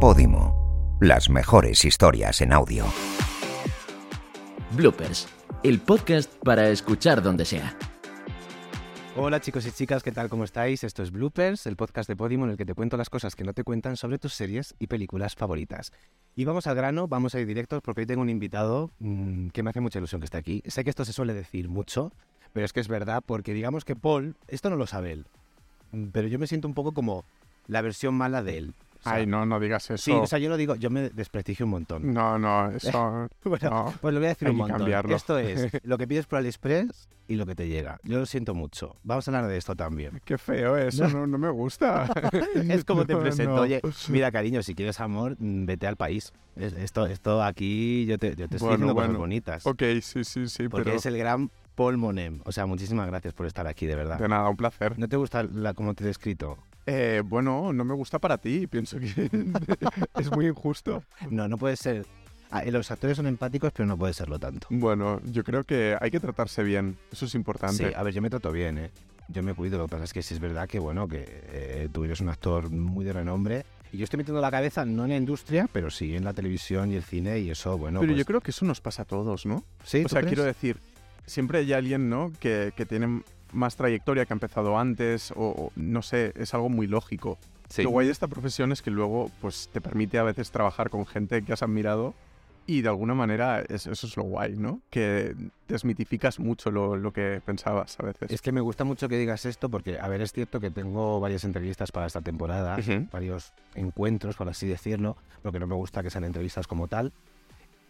Podimo. 0.00 0.98
Las 1.00 1.30
mejores 1.30 1.82
historias 1.86 2.42
en 2.42 2.52
audio. 2.52 2.84
Bloopers, 4.72 5.26
el 5.62 5.80
podcast 5.80 6.30
para 6.44 6.68
escuchar 6.68 7.22
donde 7.22 7.46
sea. 7.46 7.74
Hola 9.16 9.40
chicos 9.40 9.66
y 9.66 9.72
chicas, 9.72 10.02
¿qué 10.02 10.12
tal? 10.12 10.28
¿Cómo 10.28 10.44
estáis? 10.44 10.84
Esto 10.84 11.02
es 11.02 11.10
Bloopers, 11.10 11.64
el 11.66 11.76
podcast 11.76 12.10
de 12.10 12.14
Podimo 12.14 12.44
en 12.44 12.50
el 12.50 12.56
que 12.58 12.66
te 12.66 12.74
cuento 12.74 12.98
las 12.98 13.08
cosas 13.08 13.34
que 13.34 13.44
no 13.44 13.54
te 13.54 13.64
cuentan 13.64 13.96
sobre 13.96 14.18
tus 14.18 14.34
series 14.34 14.74
y 14.78 14.88
películas 14.88 15.34
favoritas. 15.34 15.92
Y 16.34 16.44
vamos 16.44 16.66
al 16.66 16.76
grano, 16.76 17.08
vamos 17.08 17.34
a 17.34 17.40
ir 17.40 17.46
directos 17.46 17.80
porque 17.80 18.02
hoy 18.02 18.06
tengo 18.06 18.20
un 18.20 18.28
invitado 18.28 18.90
mmm, 18.98 19.48
que 19.48 19.62
me 19.62 19.70
hace 19.70 19.80
mucha 19.80 19.98
ilusión 19.98 20.20
que 20.20 20.26
esté 20.26 20.36
aquí. 20.36 20.62
Sé 20.66 20.84
que 20.84 20.90
esto 20.90 21.06
se 21.06 21.14
suele 21.14 21.32
decir 21.32 21.70
mucho, 21.70 22.12
pero 22.52 22.66
es 22.66 22.74
que 22.74 22.80
es 22.80 22.88
verdad 22.88 23.24
porque 23.24 23.54
digamos 23.54 23.86
que 23.86 23.96
Paul, 23.96 24.36
esto 24.46 24.68
no 24.68 24.76
lo 24.76 24.86
sabe 24.86 25.12
él, 25.12 25.26
mm, 25.92 26.08
pero 26.08 26.28
yo 26.28 26.38
me 26.38 26.46
siento 26.46 26.68
un 26.68 26.74
poco 26.74 26.92
como 26.92 27.24
la 27.66 27.80
versión 27.80 28.14
mala 28.14 28.42
de 28.42 28.58
él. 28.58 28.74
Sea, 29.06 29.14
Ay, 29.14 29.26
no, 29.26 29.46
no 29.46 29.58
digas 29.60 29.84
eso. 29.90 29.96
Sí, 30.02 30.12
o 30.12 30.26
sea, 30.26 30.38
yo 30.38 30.48
lo 30.48 30.56
digo, 30.56 30.74
yo 30.76 30.90
me 30.90 31.08
desprestigio 31.10 31.64
un 31.66 31.70
montón. 31.70 32.12
No, 32.12 32.38
no, 32.38 32.70
eso. 32.76 33.28
bueno, 33.44 33.70
no, 33.70 33.94
pues 34.00 34.12
lo 34.14 34.20
voy 34.20 34.26
a 34.26 34.28
decir 34.30 34.48
hay 34.48 34.52
un 34.52 34.58
montón. 34.58 34.78
cambiarlo. 34.78 35.14
Esto 35.16 35.38
es 35.38 35.68
lo 35.84 35.98
que 35.98 36.06
pides 36.06 36.26
por 36.26 36.38
AliExpress 36.38 37.08
y 37.28 37.36
lo 37.36 37.46
que 37.46 37.54
te 37.54 37.66
llega. 37.68 37.98
Yo 38.04 38.18
lo 38.18 38.26
siento 38.26 38.54
mucho. 38.54 38.96
Vamos 39.02 39.26
a 39.26 39.30
hablar 39.30 39.48
de 39.50 39.56
esto 39.56 39.74
también. 39.74 40.20
Qué 40.24 40.38
feo 40.38 40.76
eso, 40.76 41.08
no, 41.08 41.26
no 41.26 41.38
me 41.38 41.50
gusta. 41.50 42.08
es 42.68 42.84
como 42.84 43.04
te 43.06 43.16
presento. 43.16 43.54
Oye, 43.62 43.80
mira, 44.08 44.30
cariño, 44.30 44.62
si 44.62 44.74
quieres 44.74 45.00
amor, 45.00 45.36
mm, 45.38 45.64
vete 45.66 45.86
al 45.86 45.96
país. 45.96 46.32
Es- 46.56 46.72
Esto, 46.74 47.06
esto 47.06 47.42
aquí, 47.42 48.06
yo 48.06 48.18
te, 48.18 48.30
yo 48.36 48.48
te 48.48 48.56
estoy 48.56 48.58
Bueno, 48.60 48.72
diciendo 48.76 48.94
cosas 48.94 49.08
bueno. 49.08 49.18
bonitas. 49.20 49.66
Ok, 49.66 49.82
sí, 50.02 50.24
sí, 50.24 50.46
sí, 50.48 50.68
Porque 50.68 50.84
pero. 50.84 50.96
es 50.96 51.06
el 51.06 51.18
gran 51.18 51.50
Paul 51.74 51.98
Monem. 51.98 52.40
O 52.44 52.52
sea, 52.52 52.64
muchísimas 52.66 53.06
gracias 53.08 53.34
por 53.34 53.44
estar 53.46 53.66
aquí, 53.66 53.86
de 53.86 53.96
verdad. 53.96 54.18
De 54.18 54.28
nada, 54.28 54.48
un 54.48 54.56
placer. 54.56 54.98
¿No 54.98 55.08
te 55.08 55.16
gusta 55.16 55.42
la, 55.42 55.74
cómo 55.74 55.92
te 55.94 56.04
he 56.04 56.06
descrito? 56.06 56.56
Eh, 56.86 57.22
bueno, 57.24 57.72
no 57.72 57.84
me 57.84 57.94
gusta 57.94 58.18
para 58.18 58.38
ti. 58.38 58.66
Pienso 58.66 58.98
que 58.98 59.06
es 60.18 60.30
muy 60.30 60.46
injusto. 60.46 61.02
No, 61.30 61.48
no 61.48 61.58
puede 61.58 61.76
ser. 61.76 62.06
Ah, 62.50 62.64
los 62.64 62.90
actores 62.92 63.16
son 63.16 63.26
empáticos, 63.26 63.72
pero 63.72 63.86
no 63.86 63.96
puede 63.98 64.14
serlo 64.14 64.38
tanto. 64.38 64.68
Bueno, 64.70 65.20
yo 65.24 65.42
creo 65.42 65.64
que 65.64 65.96
hay 66.00 66.10
que 66.12 66.20
tratarse 66.20 66.62
bien. 66.62 66.96
Eso 67.10 67.24
es 67.24 67.32
Sí, 67.32 67.36
importante. 67.36 67.92
a 67.94 68.02
ver, 68.04 68.14
yo 68.14 68.22
me 68.22 68.30
trato 68.30 68.52
bien, 68.52 68.78
¿eh? 68.78 68.90
Yo 69.28 69.42
me 69.42 69.52
cuido. 69.54 69.78
Lo 69.78 69.86
que 69.86 69.90
pasa 69.90 70.04
es 70.04 70.12
que 70.12 70.22
sí 70.22 70.34
es 70.34 70.40
verdad 70.40 70.68
que, 70.68 70.78
bueno, 70.78 71.08
que 71.08 71.24
eh, 71.28 71.88
tú 71.92 72.04
eres 72.04 72.20
un 72.20 72.28
actor 72.28 72.70
muy 72.70 73.04
de 73.04 73.12
renombre. 73.12 73.66
Y 73.92 73.98
yo 73.98 74.04
estoy 74.04 74.18
metiendo 74.18 74.40
la 74.40 74.50
cabeza 74.52 74.84
no 74.84 75.04
en 75.04 75.10
la 75.10 75.16
industria, 75.16 75.68
pero 75.72 75.90
sí 75.90 76.14
en 76.14 76.24
la 76.24 76.32
televisión 76.32 76.92
y 76.92 76.96
el 76.96 77.02
cine 77.02 77.38
y 77.40 77.50
eso, 77.50 77.76
bueno. 77.78 78.00
pero 78.00 78.12
pues, 78.12 78.18
yo 78.18 78.24
creo 78.24 78.40
que 78.40 78.50
eso 78.52 78.64
nos 78.64 78.80
pasa 78.80 79.02
a 79.02 79.04
todos, 79.04 79.46
¿no? 79.46 79.64
¿Sí? 79.84 80.00
O 80.00 80.02
¿Tú 80.04 80.08
sea, 80.10 80.20
crees? 80.20 80.34
quiero 80.34 80.44
decir, 80.44 80.76
siempre 81.24 81.58
hay 81.60 81.72
alguien, 81.72 82.08
¿no? 82.10 82.32
Que, 82.38 82.72
que 82.76 82.84
tiene 82.84 83.22
más 83.56 83.76
trayectoria, 83.76 84.24
que 84.26 84.32
ha 84.32 84.36
empezado 84.36 84.78
antes, 84.78 85.32
o, 85.32 85.48
o 85.50 85.72
no 85.76 86.02
sé, 86.02 86.32
es 86.36 86.54
algo 86.54 86.68
muy 86.68 86.86
lógico. 86.86 87.38
Sí. 87.68 87.82
Lo 87.82 87.90
guay 87.90 88.06
de 88.06 88.12
esta 88.12 88.28
profesión 88.28 88.70
es 88.70 88.80
que 88.82 88.90
luego 88.92 89.30
pues 89.40 89.68
te 89.72 89.80
permite 89.80 90.18
a 90.18 90.22
veces 90.22 90.50
trabajar 90.52 90.88
con 90.90 91.04
gente 91.06 91.42
que 91.42 91.52
has 91.52 91.62
admirado 91.64 92.14
y 92.68 92.82
de 92.82 92.88
alguna 92.88 93.14
manera 93.14 93.60
es- 93.60 93.86
eso 93.86 94.06
es 94.06 94.16
lo 94.16 94.22
guay, 94.24 94.56
¿no? 94.56 94.80
Que 94.90 95.34
desmitificas 95.68 96.38
mucho 96.38 96.70
lo, 96.70 96.96
lo 96.96 97.12
que 97.12 97.40
pensabas 97.44 97.98
a 97.98 98.04
veces. 98.04 98.30
Es 98.30 98.40
que 98.42 98.52
me 98.52 98.60
gusta 98.60 98.84
mucho 98.84 99.08
que 99.08 99.16
digas 99.18 99.46
esto 99.46 99.68
porque, 99.68 99.98
a 100.00 100.08
ver, 100.08 100.20
es 100.20 100.32
cierto 100.32 100.60
que 100.60 100.70
tengo 100.70 101.18
varias 101.20 101.44
entrevistas 101.44 101.90
para 101.92 102.06
esta 102.06 102.20
temporada, 102.20 102.76
Ujú. 102.78 103.08
varios 103.12 103.52
encuentros, 103.74 104.36
por 104.36 104.48
así 104.48 104.66
decirlo, 104.66 105.16
porque 105.42 105.58
no 105.60 105.66
me 105.66 105.74
gusta 105.74 106.02
que 106.02 106.10
sean 106.10 106.24
entrevistas 106.24 106.66
como 106.66 106.86
tal. 106.88 107.12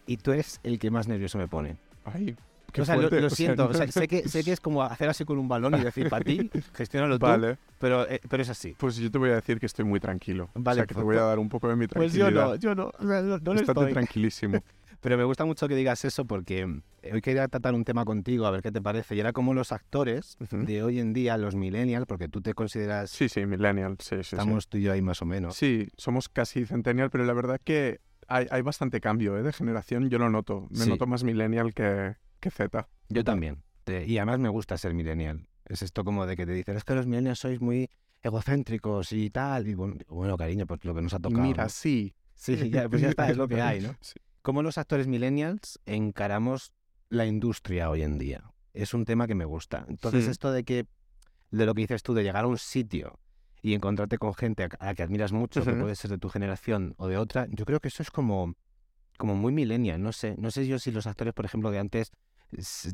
Y 0.07 0.17
tú 0.17 0.31
eres 0.31 0.59
el 0.63 0.79
que 0.79 0.89
más 0.89 1.07
nervioso 1.07 1.37
me 1.37 1.47
pone. 1.47 1.75
Ay, 2.05 2.35
o 2.81 2.85
sea, 2.85 2.95
lo, 2.97 3.07
o 3.07 3.09
sea, 3.09 3.29
siento, 3.29 3.65
o 3.65 3.67
no- 3.69 3.73
sea, 3.73 3.87
sé, 3.91 4.07
que, 4.07 4.27
sé 4.27 4.43
que 4.43 4.51
es 4.51 4.59
como 4.59 4.83
hacer 4.83 5.09
así 5.09 5.25
con 5.25 5.37
un 5.37 5.47
balón 5.47 5.75
y 5.75 5.83
decir 5.83 6.09
para 6.09 6.23
ti, 6.23 6.49
gestiónalo 6.75 7.17
tú, 7.19 7.25
Vale, 7.25 7.57
pero, 7.79 8.07
eh, 8.09 8.19
pero 8.29 8.43
es 8.43 8.49
así. 8.49 8.75
pues 8.77 8.97
yo 8.97 9.09
te 9.11 9.17
voy 9.17 9.29
a 9.31 9.35
decir 9.35 9.59
que 9.59 9.65
estoy 9.65 9.85
muy 9.85 9.99
tranquilo. 9.99 10.49
Vale, 10.55 10.81
o 10.81 10.83
sea, 10.83 10.85
que 10.87 10.93
te 10.93 11.01
pues- 11.01 11.05
voy 11.05 11.17
a 11.17 11.21
dar 11.27 11.39
un 11.39 11.49
poco 11.49 11.67
de 11.69 11.75
mi 11.75 11.87
Pues 11.87 12.11
tranquilidad. 12.13 12.29
yo 12.31 12.47
no, 12.47 12.55
yo 12.55 12.75
no, 12.75 12.91
no, 12.99 13.37
no 13.39 13.53
lo 13.53 13.59
estoy. 13.61 13.93
tranquilísimo. 13.93 14.63
Pero 14.99 15.15
me 15.15 15.23
gusta 15.25 15.45
mucho 15.45 15.67
que 15.67 15.75
digas 15.75 16.03
eso 16.05 16.25
porque 16.25 16.61
eh, 17.03 17.13
hoy 17.13 17.21
quería 17.21 17.47
tratar 17.47 17.75
un 17.75 17.83
tema 17.85 18.03
contigo, 18.03 18.47
a 18.47 18.51
ver 18.51 18.63
qué 18.63 18.71
te 18.71 18.81
parece. 18.81 19.15
Y 19.15 19.19
era 19.19 19.31
como 19.31 19.53
los 19.53 19.71
actores 19.71 20.37
de 20.49 20.81
hoy 20.81 20.99
en 20.99 21.13
día, 21.13 21.37
los 21.37 21.53
millennials, 21.55 22.07
porque 22.07 22.27
tú 22.27 22.41
te 22.41 22.55
consideras, 22.55 23.11
Sí, 23.11 23.29
sí, 23.29 23.45
millennial, 23.45 23.97
sí, 23.99 24.15
sí, 24.17 24.23
sí. 24.23 24.35
estamos 24.35 24.67
tú 24.67 24.77
y 24.79 24.81
yo 24.81 24.91
ahí 24.91 25.03
más 25.03 25.21
o 25.21 25.25
menos. 25.25 25.55
Sí, 25.55 25.87
somos 25.97 26.29
casi 26.29 26.65
centennial, 26.65 27.11
pero 27.11 27.25
la 27.25 27.33
verdad 27.33 27.61
que 27.63 27.99
hay, 28.27 28.47
hay 28.49 28.61
bastante 28.63 28.99
cambio 28.99 29.37
¿eh? 29.37 29.43
de 29.43 29.53
generación, 29.53 30.09
yo 30.09 30.17
lo 30.17 30.31
noto. 30.31 30.67
Me 30.71 30.85
Sí. 30.85 30.89
noto 30.89 31.05
más 31.05 31.23
millennial 31.23 31.75
que, 31.75 32.15
que 32.39 32.51
Z. 32.51 32.87
Yo 33.09 33.23
también. 33.23 33.63
Y 33.87 34.17
además 34.17 34.39
me 34.39 34.49
gusta 34.49 34.77
ser 34.77 34.93
millennial. 34.93 35.47
Es 35.65 35.81
esto 35.81 36.03
como 36.03 36.25
de 36.25 36.35
que 36.35 36.45
te 36.45 36.53
dicen, 36.53 36.77
es 36.77 36.83
que 36.83 36.93
los 36.93 37.07
millennials 37.07 37.39
sois 37.39 37.61
muy 37.61 37.89
egocéntricos 38.21 39.11
y 39.11 39.29
tal. 39.29 39.67
Y 39.67 39.75
bueno, 39.75 39.95
bueno, 40.07 40.37
cariño, 40.37 40.65
pues 40.65 40.83
lo 40.83 40.93
que 40.93 41.01
nos 41.01 41.13
ha 41.13 41.19
tocado. 41.19 41.43
mira, 41.43 41.63
¿no? 41.63 41.69
sí. 41.69 42.13
Sí, 42.35 42.69
ya, 42.69 42.87
pues 42.87 43.01
ya 43.01 43.09
está, 43.09 43.29
es 43.29 43.37
lo 43.37 43.47
que 43.47 43.61
hay, 43.61 43.81
¿no? 43.81 43.95
Sí. 44.01 44.19
¿Cómo 44.43 44.61
los 44.61 44.77
actores 44.77 45.07
millennials 45.07 45.79
encaramos 45.85 46.71
la 47.09 47.25
industria 47.25 47.89
hoy 47.89 48.03
en 48.03 48.17
día? 48.17 48.43
Es 48.73 48.93
un 48.93 49.03
tema 49.03 49.27
que 49.27 49.35
me 49.35 49.43
gusta. 49.43 49.85
Entonces, 49.89 50.27
esto 50.27 50.51
de 50.51 50.63
que, 50.63 50.85
de 51.51 51.65
lo 51.65 51.73
que 51.73 51.81
dices 51.81 52.03
tú, 52.03 52.13
de 52.13 52.23
llegar 52.23 52.45
a 52.45 52.47
un 52.47 52.57
sitio 52.57 53.19
y 53.61 53.73
encontrarte 53.73 54.17
con 54.17 54.33
gente 54.35 54.63
a, 54.63 54.85
la 54.85 54.95
que 54.95 55.03
admiras 55.03 55.33
mucho, 55.33 55.65
que 55.65 55.73
puede 55.73 55.95
ser 55.95 56.11
de 56.11 56.17
tu 56.17 56.29
generación 56.29 56.93
o 56.97 57.07
de 57.07 57.17
otra, 57.17 57.47
yo 57.49 57.65
creo 57.65 57.81
que 57.81 57.89
eso 57.89 58.03
es 58.03 58.11
como, 58.11 58.53
como 59.17 59.35
muy 59.35 59.51
millennial. 59.51 60.01
No 60.01 60.13
sé, 60.13 60.35
no 60.37 60.51
sé 60.51 60.65
yo 60.67 60.79
si 60.79 60.91
los 60.91 61.07
actores, 61.07 61.33
por 61.33 61.43
ejemplo, 61.43 61.71
de 61.71 61.79
antes 61.79 62.11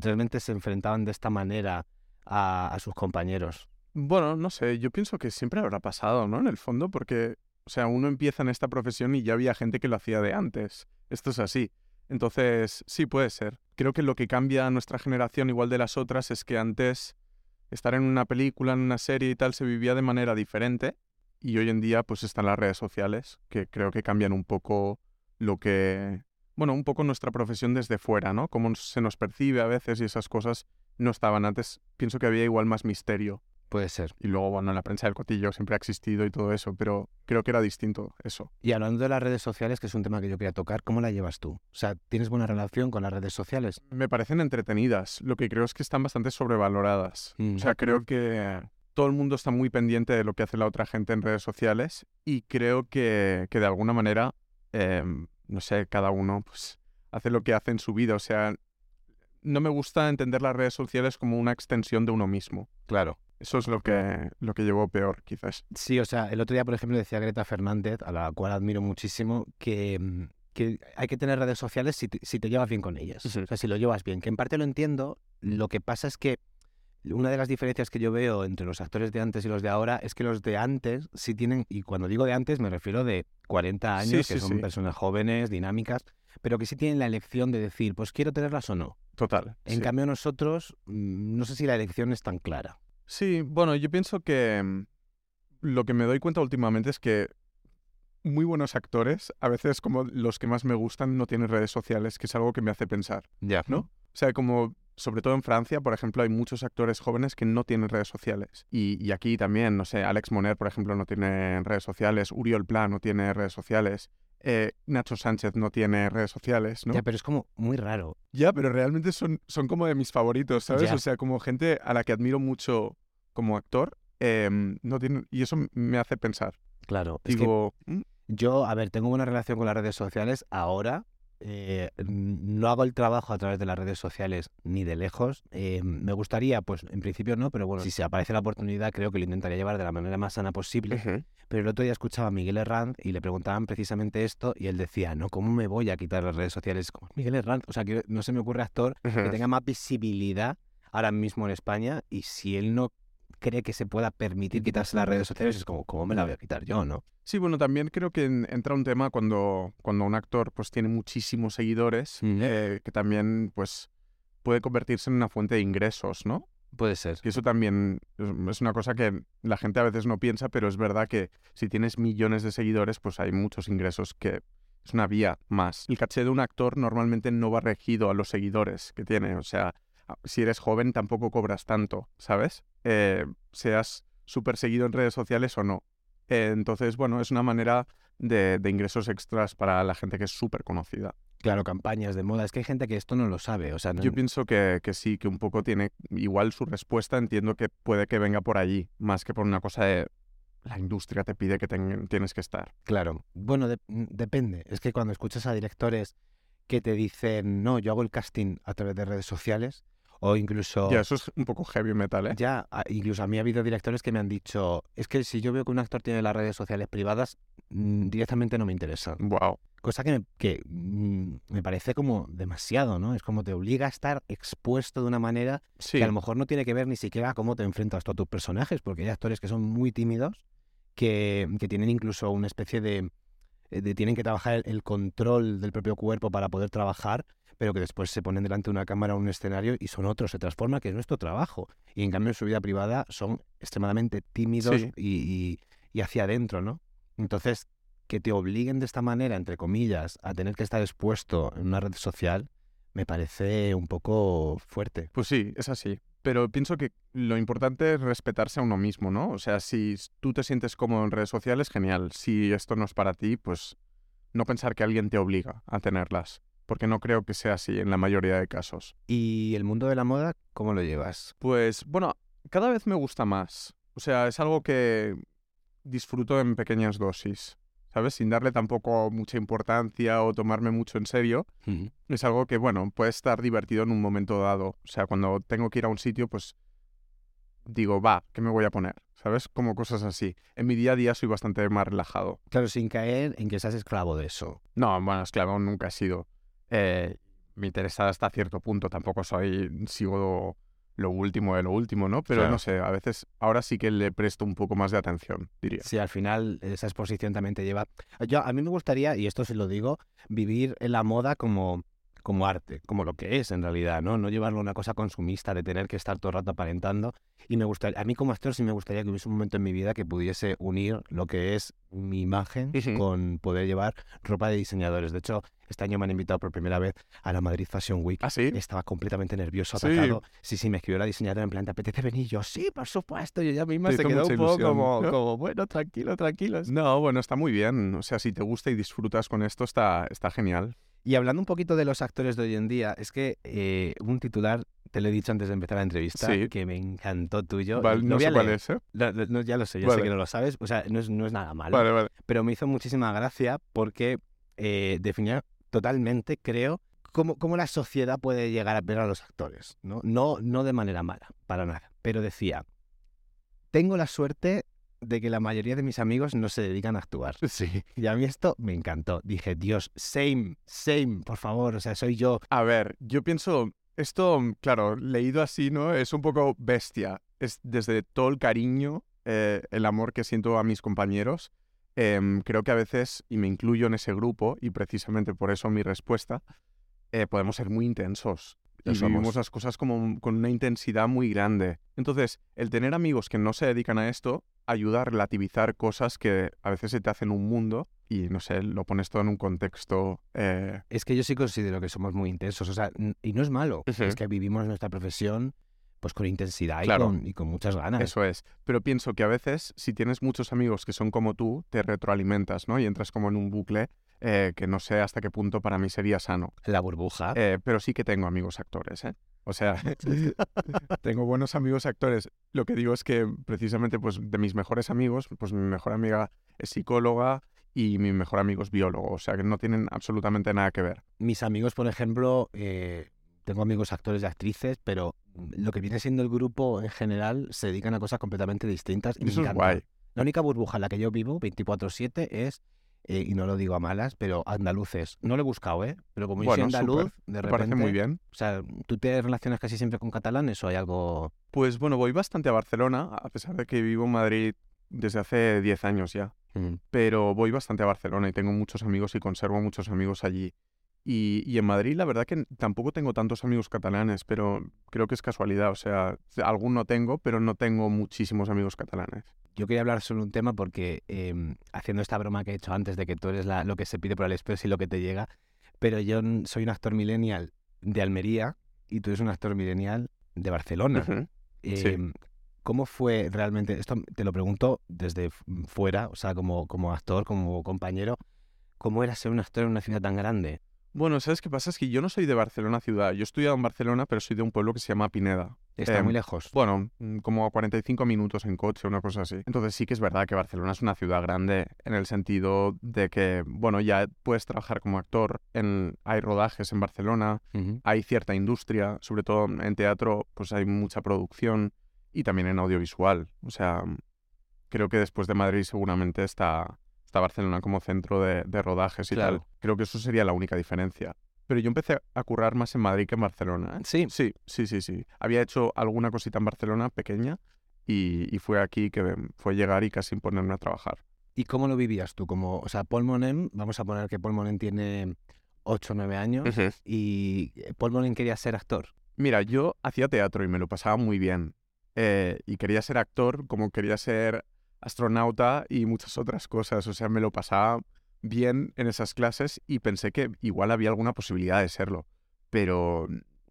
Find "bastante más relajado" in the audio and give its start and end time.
291.28-292.40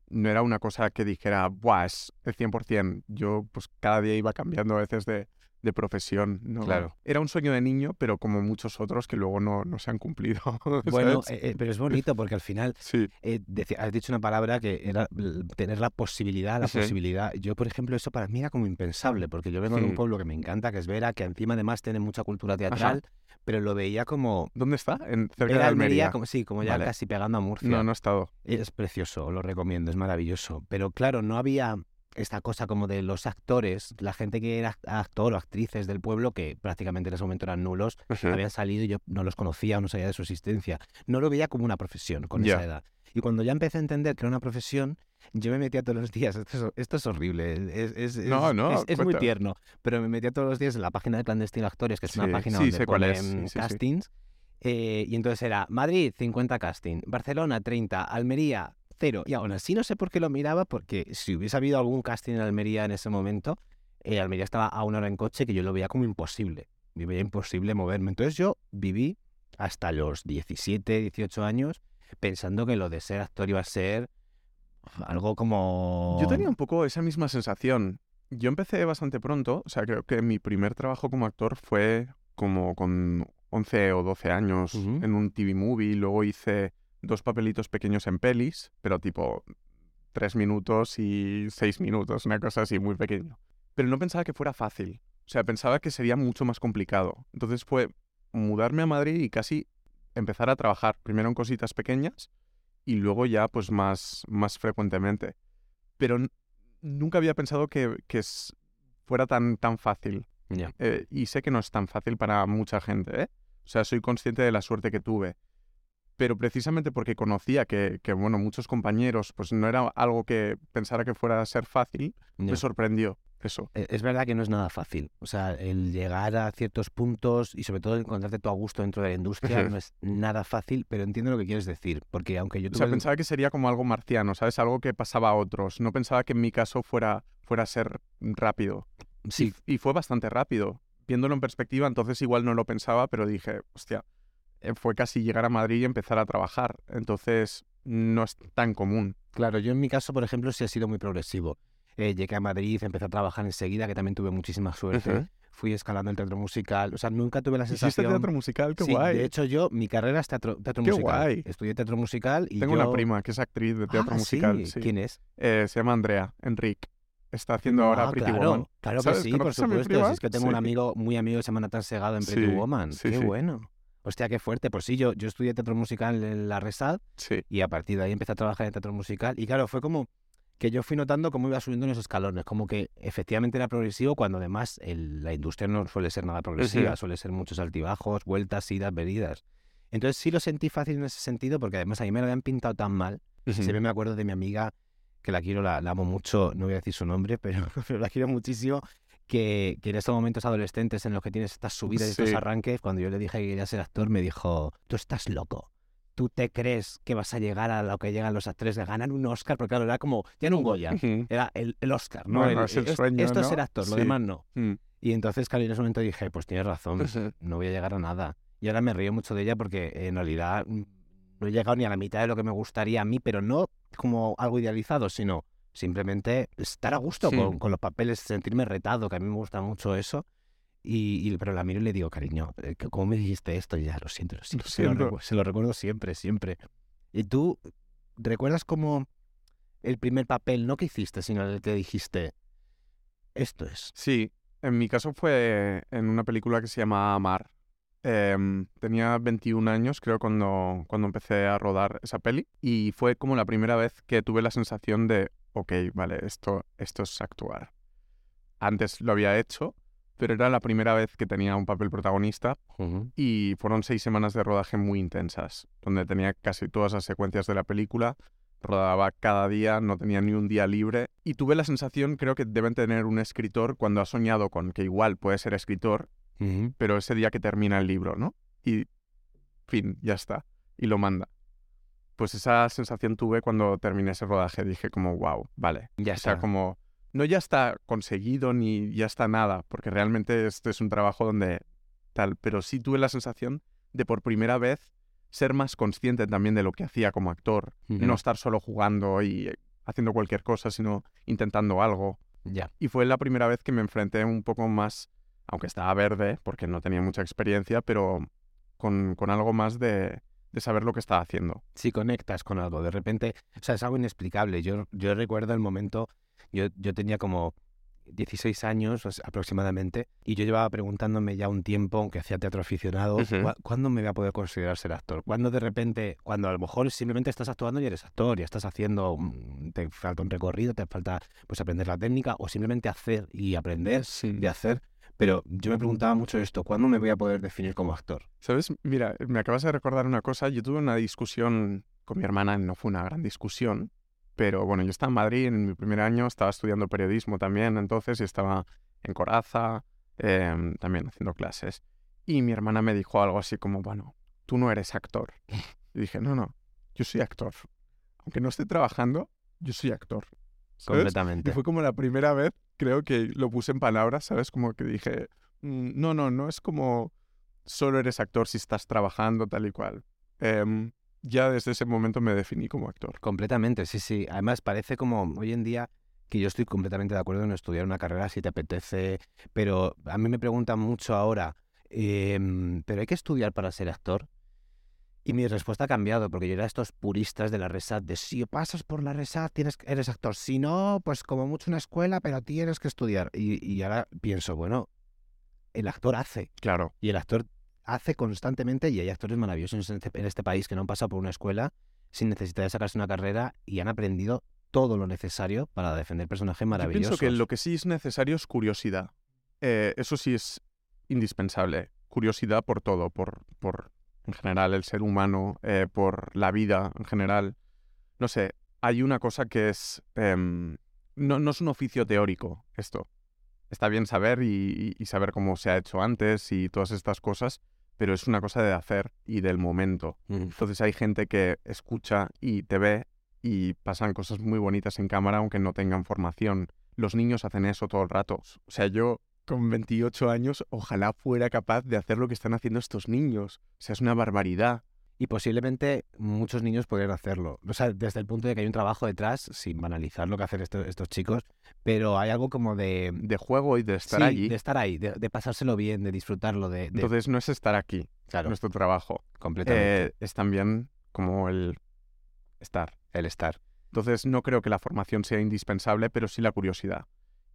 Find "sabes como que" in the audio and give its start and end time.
364.26-364.84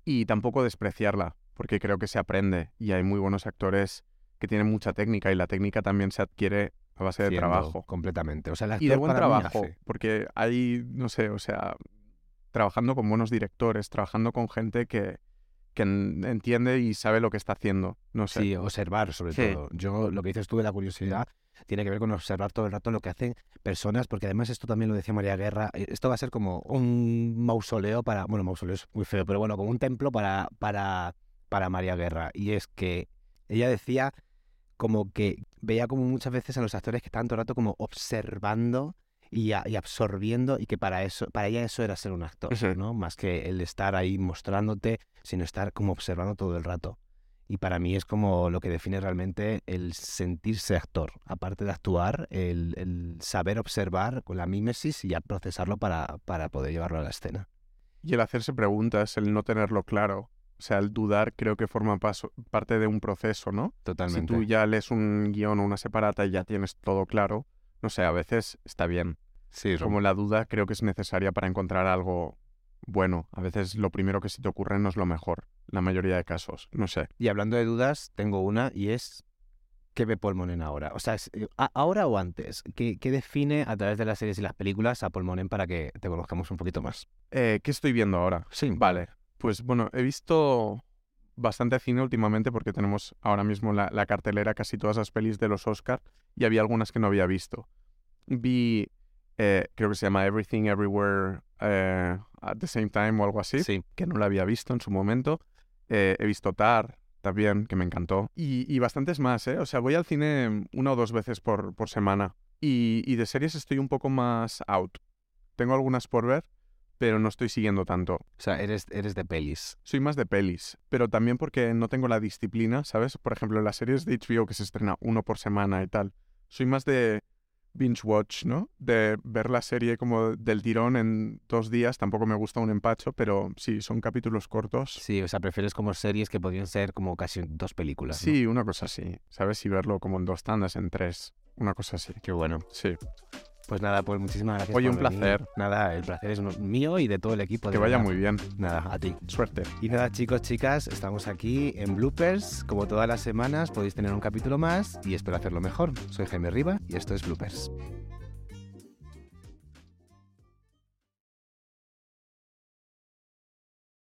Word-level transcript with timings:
Y 0.05 0.24
tampoco 0.27 0.62
despreciarla, 0.62 1.35
porque 1.59 1.81
creo 1.81 1.99
que 1.99 2.07
se 2.07 2.18
aprende 2.21 2.71
y 2.79 2.92
hay 2.92 3.03
muy 3.03 3.18
buenos 3.18 3.47
actores 3.49 4.05
que 4.38 4.47
tiene 4.47 4.62
mucha 4.62 4.92
técnica 4.92 5.33
y 5.33 5.35
la 5.35 5.49
técnica 5.49 5.83
también 5.83 6.12
se 6.12 6.23
adquiere 6.23 6.73
a 6.94 7.03
base 7.03 7.25
de 7.25 7.37
trabajo. 7.37 7.83
Completamente. 7.83 8.53
O 8.53 8.57
sea, 8.57 8.66
el 8.68 8.81
Y 8.83 8.87
de 8.87 8.94
actor 8.94 8.99
buen 9.01 9.09
para 9.11 9.18
trabajo, 9.27 9.66
porque 9.85 10.29
hay, 10.37 10.85
no 10.87 11.09
sé, 11.09 11.31
o 11.31 11.40
sea, 11.40 11.75
trabajando 12.53 12.94
con 12.94 13.09
buenos 13.09 13.29
directores, 13.31 13.88
trabajando 13.90 14.31
con 14.33 14.49
gente 14.49 14.87
que, 14.87 15.18
que 15.75 15.83
en- 15.83 16.25
entiende 16.25 16.79
y 16.79 16.94
sabe 16.94 17.21
lo 17.21 17.31
que 17.31 17.37
está 17.37 17.55
haciendo. 17.55 17.99
No 18.12 18.29
sé. 18.29 18.40
Sí, 18.42 18.55
observar 18.57 19.12
sobre 19.12 19.33
Sí. 19.33 19.42
todo. 19.53 19.68
Yo, 19.73 20.11
lo 20.12 20.23
que 20.23 20.29
dices 20.29 20.47
tú 20.47 20.57
de 20.59 20.62
la 20.62 20.73
curiosidad, 20.73 21.27
tiene 21.66 21.83
que 21.83 21.90
ver 21.90 21.99
con 21.99 22.12
observar 22.12 22.53
todo 22.53 22.66
el 22.66 22.73
rato 22.73 22.92
lo 22.92 23.01
que 23.01 23.09
hacen 23.09 23.35
personas, 23.64 24.07
porque 24.07 24.27
además 24.27 24.49
esto 24.49 24.68
también 24.68 24.88
lo 24.90 24.94
decía 24.94 25.12
María 25.12 25.35
Guerra, 25.37 25.71
eh, 25.75 25.87
esto 25.88 26.09
va 26.09 26.14
a 26.14 26.18
ser 26.18 26.31
como 26.31 26.61
un 26.61 27.35
mausoleo 27.37 28.05
para, 28.05 28.27
bueno, 28.27 28.44
mausoleo 28.44 28.75
es 28.77 28.87
muy 28.92 29.05
feo, 29.05 29.27
pero 29.27 29.40
bueno, 29.40 29.57
como 29.57 29.68
un 29.71 29.81
templo 29.81 30.12
para, 30.12 30.49
para, 30.61 31.16
para 31.49 31.69
María 31.71 31.97
Guerra. 31.97 32.31
Y 32.35 32.53
es 32.53 32.67
que 32.67 33.09
ella 33.49 33.69
decía 33.69 34.13
como 34.77 35.11
que 35.13 35.43
veía 35.61 35.87
como 35.89 36.05
muchas 36.05 36.33
veces 36.33 36.57
a 36.57 36.61
los 36.63 36.75
actores 36.75 37.03
que 37.03 37.07
estaban 37.09 37.27
todo 37.27 37.35
el 37.37 37.41
rato 37.41 37.55
como 37.55 37.75
observando 37.79 38.95
y, 39.31 39.53
a- 39.53 39.65
y 39.67 39.77
absorbiendo 39.77 40.59
y 40.59 40.67
que 40.67 40.79
para 40.79 41.03
eso 41.03 41.27
para 41.31 41.49
ella 41.49 41.63
eso 41.65 41.83
era 41.83 41.97
ser 41.97 42.13
un 42.13 42.23
actor, 42.23 42.53
Ujú. 42.53 42.75
¿no? 42.77 42.95
Más 42.95 43.17
que 43.17 43.49
el 43.49 43.61
estar 43.61 43.95
ahí 43.97 44.19
mostrándote, 44.19 45.01
sino 45.23 45.45
estar 45.45 45.73
como 45.73 45.93
observando 45.93 46.35
todo 46.35 46.57
el 46.57 46.65
rato. 46.65 46.99
Y 47.51 47.57
para 47.57 47.79
mí 47.79 47.97
es 47.97 48.05
como 48.05 48.51
lo 48.51 48.61
que 48.61 48.69
define 48.69 49.01
realmente 49.01 49.63
el 49.67 49.95
sentirse 49.95 50.77
actor. 50.77 51.13
Aparte 51.25 51.65
de 51.65 51.71
actuar, 51.71 52.27
el, 52.31 52.75
el 52.77 53.17
saber 53.21 53.59
observar 53.59 54.23
con 54.23 54.37
la 54.37 54.47
mímesis 54.47 55.03
y 55.05 55.09
ya 55.09 55.21
procesarlo 55.23 55.79
para, 55.79 56.19
para 56.27 56.51
poder 56.51 56.73
llevarlo 56.73 56.99
a 56.99 57.03
la 57.03 57.09
escena. 57.11 57.49
Y 58.03 58.13
el 58.15 58.21
hacerse 58.21 58.53
preguntas, 58.53 59.17
el 59.17 59.33
no 59.33 59.43
tenerlo 59.45 59.83
claro. 59.83 60.31
O 60.59 60.62
sea, 60.62 60.79
el 60.79 60.92
dudar 60.92 61.35
creo 61.35 61.57
que 61.57 61.68
forma 61.68 61.99
paso- 61.99 62.33
parte 62.51 62.79
de 62.79 62.87
un 62.87 63.01
proceso, 63.01 63.53
¿no? 63.53 63.75
Si 63.79 63.85
Totalmente. 63.85 64.35
tú 64.35 64.42
ya 64.42 64.66
lees 64.66 64.90
un 64.90 65.31
guion 65.33 65.61
o 65.61 65.64
una 65.64 65.77
separata 65.77 66.27
y 66.27 66.31
ya 66.31 66.44
tienes 66.44 66.77
todo 66.77 67.07
claro, 67.07 67.47
no 67.81 67.90
sé, 67.90 68.03
a 68.03 68.11
veces 68.11 68.59
está 68.64 68.87
bien. 68.87 69.18
Sí. 69.51 69.77
Como 69.79 70.01
la 70.01 70.14
duda 70.14 70.47
creo 70.47 70.66
que 70.66 70.73
es 70.73 70.83
necesaria 70.83 71.31
para 71.33 71.47
encontrar 71.47 71.87
algo 71.87 72.38
bueno. 72.87 73.29
A 73.33 73.40
veces 73.40 73.77
lo 73.77 73.90
primero 73.90 74.21
que 74.21 74.29
se 74.29 74.42
te 74.42 74.49
ocurre 74.49 74.79
no 74.79 74.88
es 74.88 74.97
lo 74.97 75.07
mejor, 75.07 75.47
la 75.68 75.81
mayoría 75.81 76.16
de 76.16 76.25
casos. 76.25 76.68
No 76.73 76.88
sé. 76.88 77.09
Y 77.18 77.29
hablando 77.29 77.57
de 77.57 77.64
dudas, 77.64 78.11
tengo 78.16 78.40
una 78.42 78.71
y 78.75 78.88
es 78.90 79.25
¿qué 79.94 80.05
ve 80.05 80.16
Paul 80.16 80.35
Monen 80.37 80.62
ahora? 80.62 80.92
O 80.94 80.99
sea, 80.99 81.16
eh, 81.33 81.47
¿a- 81.57 81.71
¿ahora 81.75 82.07
o 82.07 82.18
antes? 82.18 82.62
¿Qué, 82.75 82.99
qué 82.99 83.11
define 83.11 83.64
a 83.66 83.77
través 83.77 83.97
de 83.99 84.05
las 84.05 84.18
series 84.18 84.38
y 84.38 84.42
las 84.42 84.55
películas 84.55 85.03
a 85.03 85.11
Paul 85.11 85.25
Monen 85.25 85.49
para 85.49 85.66
que 85.66 85.92
te 86.01 86.09
conozcamos 86.09 86.51
un 86.51 86.57
poquito 86.57 86.83
más? 86.83 87.09
Eh, 87.31 87.61
¿Qué 87.62 87.71
estoy 87.71 87.92
viendo 87.92 88.18
ahora? 88.18 88.47
Sí, 88.51 88.71
Vale, 88.77 89.09
pues 89.38 89.62
bueno, 89.62 89.88
he 89.92 90.03
visto 90.03 90.85
bastante 91.37 91.79
cine 91.79 92.03
últimamente 92.03 92.51
porque 92.51 92.72
tenemos 92.72 93.14
ahora 93.20 93.44
mismo 93.44 93.72
la, 93.72 93.88
la 93.92 94.07
cartelera 94.07 94.55
casi 94.55 94.77
todas 94.77 94.96
las 94.96 95.11
pelis 95.11 95.38
de 95.38 95.48
los 95.48 95.66
Oscar 95.66 96.03
y 96.35 96.44
había 96.44 96.61
algunas 96.61 96.90
que 96.92 96.98
no 96.98 97.07
había 97.07 97.27
visto. 97.27 97.68
Vi, 98.27 98.88
eh, 99.38 99.66
creo 99.74 99.88
que 99.90 99.94
se 99.94 100.07
llama 100.07 100.27
Everything 100.27 100.64
Everywhere 100.66 101.40
eh, 101.61 102.18
at 102.40 102.57
the 102.59 102.66
Same 102.66 102.90
Time 102.90 103.20
o 103.20 103.24
algo 103.24 103.40
así, 103.40 103.62
Sí. 103.62 103.83
que 103.94 104.07
no 104.07 104.16
la 104.16 104.27
había 104.27 104.44
visto 104.44 104.72
en 104.74 104.81
su 104.81 104.90
momento. 104.90 105.40
Eh, 105.88 106.16
he 106.18 106.27
visto 106.27 106.53
Tar 106.53 106.98
también, 107.20 107.66
que 107.66 107.77
me 107.77 107.85
encantó. 107.85 108.31
Y, 108.35 108.66
y 108.72 108.79
bastantes 108.81 109.18
más, 109.20 109.46
¿eh? 109.46 109.59
O 109.59 109.66
sea, 109.66 109.81
voy 109.81 109.94
al 109.94 110.05
cine 110.05 110.66
una 110.72 110.92
o 110.92 110.96
dos 110.96 111.12
veces 111.12 111.40
por, 111.40 111.74
por 111.74 111.88
semana. 111.88 112.35
Y, 112.61 113.03
y 113.07 113.16
de 113.16 113.27
series 113.27 113.55
estoy 113.55 113.79
un 113.79 113.88
poco 113.88 114.09
más 114.11 114.62
out. 114.66 114.98
Tengo 115.57 115.74
algunas 115.74 116.07
por 116.09 116.27
ver, 116.27 116.44
pero 116.99 117.19
no 117.19 117.29
estoy 117.29 117.49
siguiendo 117.49 117.85
tanto. 117.85 118.15
O 118.15 118.27
sea, 118.39 118.61
eres, 118.61 118.87
eres 118.91 119.15
de 119.15 119.25
pelis. 119.25 119.79
Soy 119.83 120.01
más 120.01 120.17
de 120.17 120.27
pelis, 120.27 120.77
pero 120.89 121.09
también 121.09 121.39
porque 121.39 121.73
no 121.75 121.89
tengo 121.89 122.09
la 122.09 122.21
disciplina, 122.21 122.85
¿sabes? 122.85 123.17
Por 123.19 123.33
ejemplo, 123.33 123.59
en 123.59 123.65
las 123.65 123.77
series 123.77 124.05
de 124.05 124.19
HBO 124.19 124.47
que 124.47 124.55
se 124.55 124.65
estrena 124.65 124.97
uno 125.01 125.23
por 125.23 125.39
semana 125.39 125.83
y 125.83 125.87
tal. 125.87 126.13
Soy 126.49 126.67
más 126.67 126.85
de 126.85 127.23
binge 127.73 128.03
watch, 128.05 128.45
¿no? 128.45 128.71
De 128.79 129.17
ver 129.23 129.51
la 129.51 129.63
serie 129.63 129.97
como 129.97 130.37
del 130.37 130.63
tirón 130.63 130.97
en 130.97 131.41
dos 131.49 131.71
días. 131.71 131.97
Tampoco 131.97 132.27
me 132.27 132.35
gusta 132.35 132.61
un 132.61 132.71
empacho, 132.71 133.13
pero 133.13 133.51
sí, 133.57 133.81
son 133.81 134.01
capítulos 134.01 134.49
cortos. 134.49 134.95
Sí, 135.01 135.23
o 135.23 135.29
sea, 135.29 135.41
prefieres 135.41 135.75
como 135.75 135.95
series 135.95 136.29
que 136.29 136.41
podrían 136.41 136.67
ser 136.67 136.93
como 136.93 137.17
casi 137.17 137.43
dos 137.47 137.75
películas. 137.75 138.21
¿no? 138.27 138.33
Sí, 138.33 138.47
una 138.47 138.65
cosa 138.65 138.87
así, 138.87 139.17
¿sabes? 139.29 139.65
Y 139.65 139.69
verlo 139.69 140.01
como 140.01 140.19
en 140.19 140.25
dos 140.25 140.43
tandas, 140.43 140.77
en 140.77 140.91
tres. 140.91 141.35
Una 141.57 141.75
cosa 141.75 141.97
así. 141.97 142.13
Qué 142.23 142.33
bueno. 142.33 142.59
Sí. 142.71 142.97
Pues 143.69 143.83
nada, 143.83 144.03
pues 144.03 144.19
muchísimas 144.19 144.57
gracias. 144.57 144.75
Oye, 144.75 144.89
por 144.89 144.97
un 144.97 145.03
venir. 145.05 145.19
placer. 145.21 145.47
Nada, 145.59 145.95
el 145.95 146.03
placer 146.03 146.31
es 146.31 146.59
mío 146.59 146.99
y 146.99 147.07
de 147.07 147.19
todo 147.19 147.35
el 147.35 147.43
equipo. 147.43 147.69
de 147.69 147.73
Que 147.75 147.79
vaya 147.79 147.99
muy 147.99 148.17
bien. 148.17 148.39
Nada, 148.57 148.83
a 148.91 148.99
ti. 148.99 149.15
Suerte. 149.27 149.63
Y 149.83 149.91
nada, 149.91 150.11
chicos, 150.11 150.41
chicas, 150.41 150.89
estamos 150.89 151.29
aquí 151.29 151.75
en 151.77 151.95
Bloopers. 151.95 152.65
Como 152.65 152.89
todas 152.89 153.07
las 153.07 153.21
semanas, 153.21 153.71
podéis 153.71 153.95
tener 153.95 154.15
un 154.15 154.21
capítulo 154.21 154.57
más 154.57 154.99
y 155.05 155.13
espero 155.13 155.37
hacerlo 155.37 155.61
mejor. 155.61 155.93
Soy 156.09 156.25
Jaime 156.25 156.49
Riva 156.51 156.81
y 156.89 156.97
esto 156.97 157.15
es 157.15 157.27
Bloopers. 157.27 157.71